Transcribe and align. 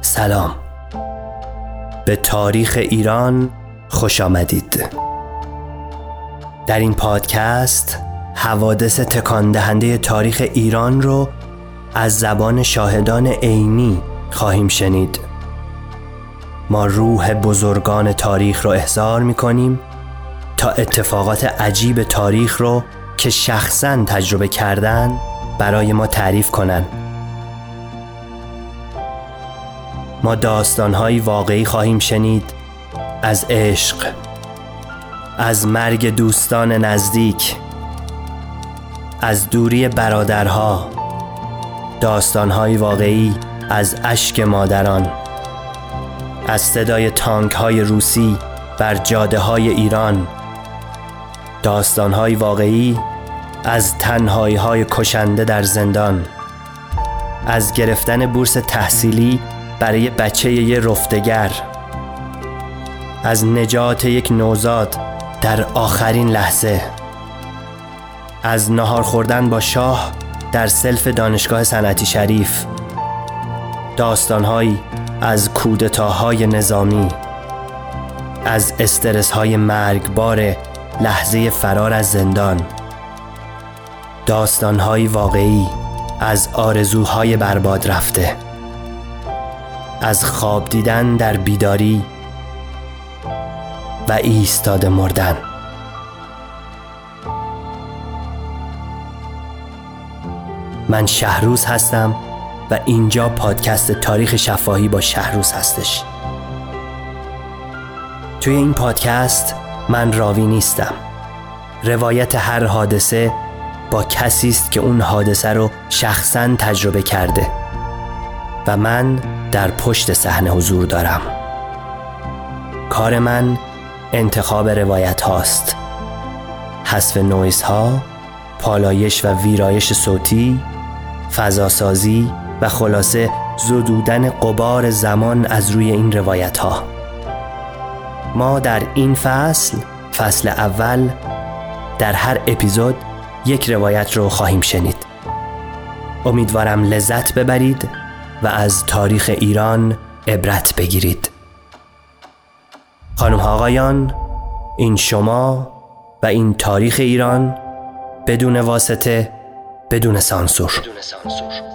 سلام. 0.00 0.54
به 2.06 2.16
تاریخ 2.16 2.78
ایران 2.80 3.50
خوش 3.88 4.20
آمدید. 4.20 4.88
در 6.66 6.78
این 6.78 6.94
پادکست 6.94 7.98
حوادث 8.34 9.00
تکان 9.00 9.52
دهنده 9.52 9.98
تاریخ 9.98 10.42
ایران 10.54 11.02
رو 11.02 11.28
از 11.94 12.18
زبان 12.18 12.62
شاهدان 12.62 13.26
عینی 13.26 14.02
خواهیم 14.30 14.68
شنید. 14.68 15.20
ما 16.70 16.86
روح 16.86 17.34
بزرگان 17.34 18.12
تاریخ 18.12 18.64
رو 18.64 18.70
احضار 18.70 19.22
می 19.22 19.34
کنیم 19.34 19.80
تا 20.56 20.70
اتفاقات 20.70 21.44
عجیب 21.44 22.02
تاریخ 22.02 22.60
رو 22.60 22.82
که 23.16 23.30
شخصا 23.30 24.04
تجربه 24.04 24.48
کردند 24.48 25.29
برای 25.60 25.92
ما 25.92 26.06
تعریف 26.06 26.50
کنند. 26.50 26.86
ما 30.22 30.34
داستانهایی 30.34 31.20
واقعی 31.20 31.64
خواهیم 31.64 31.98
شنید 31.98 32.54
از 33.22 33.46
عشق 33.50 34.06
از 35.38 35.66
مرگ 35.66 36.16
دوستان 36.16 36.72
نزدیک 36.72 37.56
از 39.20 39.50
دوری 39.50 39.88
برادرها 39.88 40.90
داستانهایی 42.00 42.76
واقعی 42.76 43.34
از 43.70 43.96
اشک 44.04 44.40
مادران 44.40 45.08
از 46.46 46.62
صدای 46.62 47.10
تانک 47.10 47.52
های 47.52 47.80
روسی 47.80 48.38
بر 48.78 48.94
جاده 48.94 49.38
های 49.38 49.68
ایران 49.68 50.26
داستانهایی 51.62 52.34
واقعی 52.34 52.98
از 53.64 53.98
تنهایی 53.98 54.56
های 54.56 54.86
کشنده 54.90 55.44
در 55.44 55.62
زندان 55.62 56.26
از 57.46 57.72
گرفتن 57.72 58.26
بورس 58.26 58.52
تحصیلی 58.52 59.40
برای 59.80 60.10
بچه 60.10 60.52
یه 60.52 60.80
رفتگر 60.80 61.50
از 63.24 63.44
نجات 63.44 64.04
یک 64.04 64.32
نوزاد 64.32 64.96
در 65.40 65.64
آخرین 65.74 66.28
لحظه 66.28 66.82
از 68.42 68.72
نهار 68.72 69.02
خوردن 69.02 69.50
با 69.50 69.60
شاه 69.60 70.12
در 70.52 70.66
سلف 70.66 71.06
دانشگاه 71.06 71.64
صنعتی 71.64 72.06
شریف 72.06 72.64
داستانهایی 73.96 74.80
از 75.20 75.50
کودتاهای 75.50 76.46
نظامی 76.46 77.08
از 78.44 78.72
استرس 78.78 79.30
های 79.30 79.56
مرگبار 79.56 80.56
لحظه 81.00 81.50
فرار 81.50 81.92
از 81.92 82.10
زندان. 82.10 82.79
داستانهایی 84.30 85.06
واقعی 85.06 85.66
از 86.20 86.48
آرزوهای 86.52 87.36
برباد 87.36 87.88
رفته. 87.88 88.36
از 90.00 90.24
خواب 90.24 90.68
دیدن 90.68 91.16
در 91.16 91.36
بیداری 91.36 92.04
و 94.08 94.12
ایستاده 94.12 94.88
مردن. 94.88 95.36
من 100.88 101.06
شهروز 101.06 101.64
هستم 101.64 102.14
و 102.70 102.78
اینجا 102.84 103.28
پادکست 103.28 103.92
تاریخ 103.92 104.36
شفاهی 104.36 104.88
با 104.88 105.00
شهروز 105.00 105.52
هستش. 105.52 106.02
توی 108.40 108.54
این 108.54 108.74
پادکست 108.74 109.54
من 109.88 110.12
راوی 110.12 110.46
نیستم. 110.46 110.94
روایت 111.84 112.34
هر 112.34 112.64
حادثه 112.64 113.32
با 113.90 114.04
کسی 114.04 114.48
است 114.48 114.72
که 114.72 114.80
اون 114.80 115.00
حادثه 115.00 115.52
رو 115.52 115.70
شخصا 115.88 116.56
تجربه 116.58 117.02
کرده 117.02 117.46
و 118.66 118.76
من 118.76 119.20
در 119.52 119.70
پشت 119.70 120.12
صحنه 120.12 120.50
حضور 120.50 120.86
دارم. 120.86 121.20
کار 122.90 123.18
من 123.18 123.58
انتخاب 124.12 124.68
روایت 124.68 125.20
هاست. 125.20 125.76
حذف 126.84 127.16
نویز 127.16 127.62
ها 127.62 128.02
پالایش 128.58 129.24
و 129.24 129.28
ویرایش 129.28 129.92
صوتی 129.92 130.60
فضاسازی 131.36 132.32
و 132.60 132.68
خلاصه 132.68 133.30
زدودن 133.68 134.30
قبار 134.30 134.90
زمان 134.90 135.46
از 135.46 135.70
روی 135.70 135.92
این 135.92 136.12
روایت 136.12 136.58
ها. 136.58 136.82
ما 138.34 138.60
در 138.60 138.82
این 138.94 139.14
فصل 139.14 139.78
فصل 140.14 140.48
اول 140.48 141.08
در 141.98 142.12
هر 142.12 142.40
اپیزود 142.46 142.96
یک 143.46 143.70
روایت 143.70 144.16
رو 144.16 144.28
خواهیم 144.28 144.60
شنید. 144.60 144.96
امیدوارم 146.24 146.84
لذت 146.84 147.34
ببرید 147.34 147.88
و 148.42 148.46
از 148.46 148.86
تاریخ 148.86 149.30
ایران 149.38 149.98
عبرت 150.28 150.74
بگیرید. 150.76 151.30
خانم 153.16 153.40
آقایان 153.40 154.14
این 154.78 154.96
شما 154.96 155.72
و 156.22 156.26
این 156.26 156.54
تاریخ 156.54 156.96
ایران 156.98 157.58
بدون 158.26 158.60
واسطه 158.60 159.32
بدون 159.90 160.20
سانسور, 160.20 160.72
بدون 160.80 161.00
سانسور. 161.00 161.70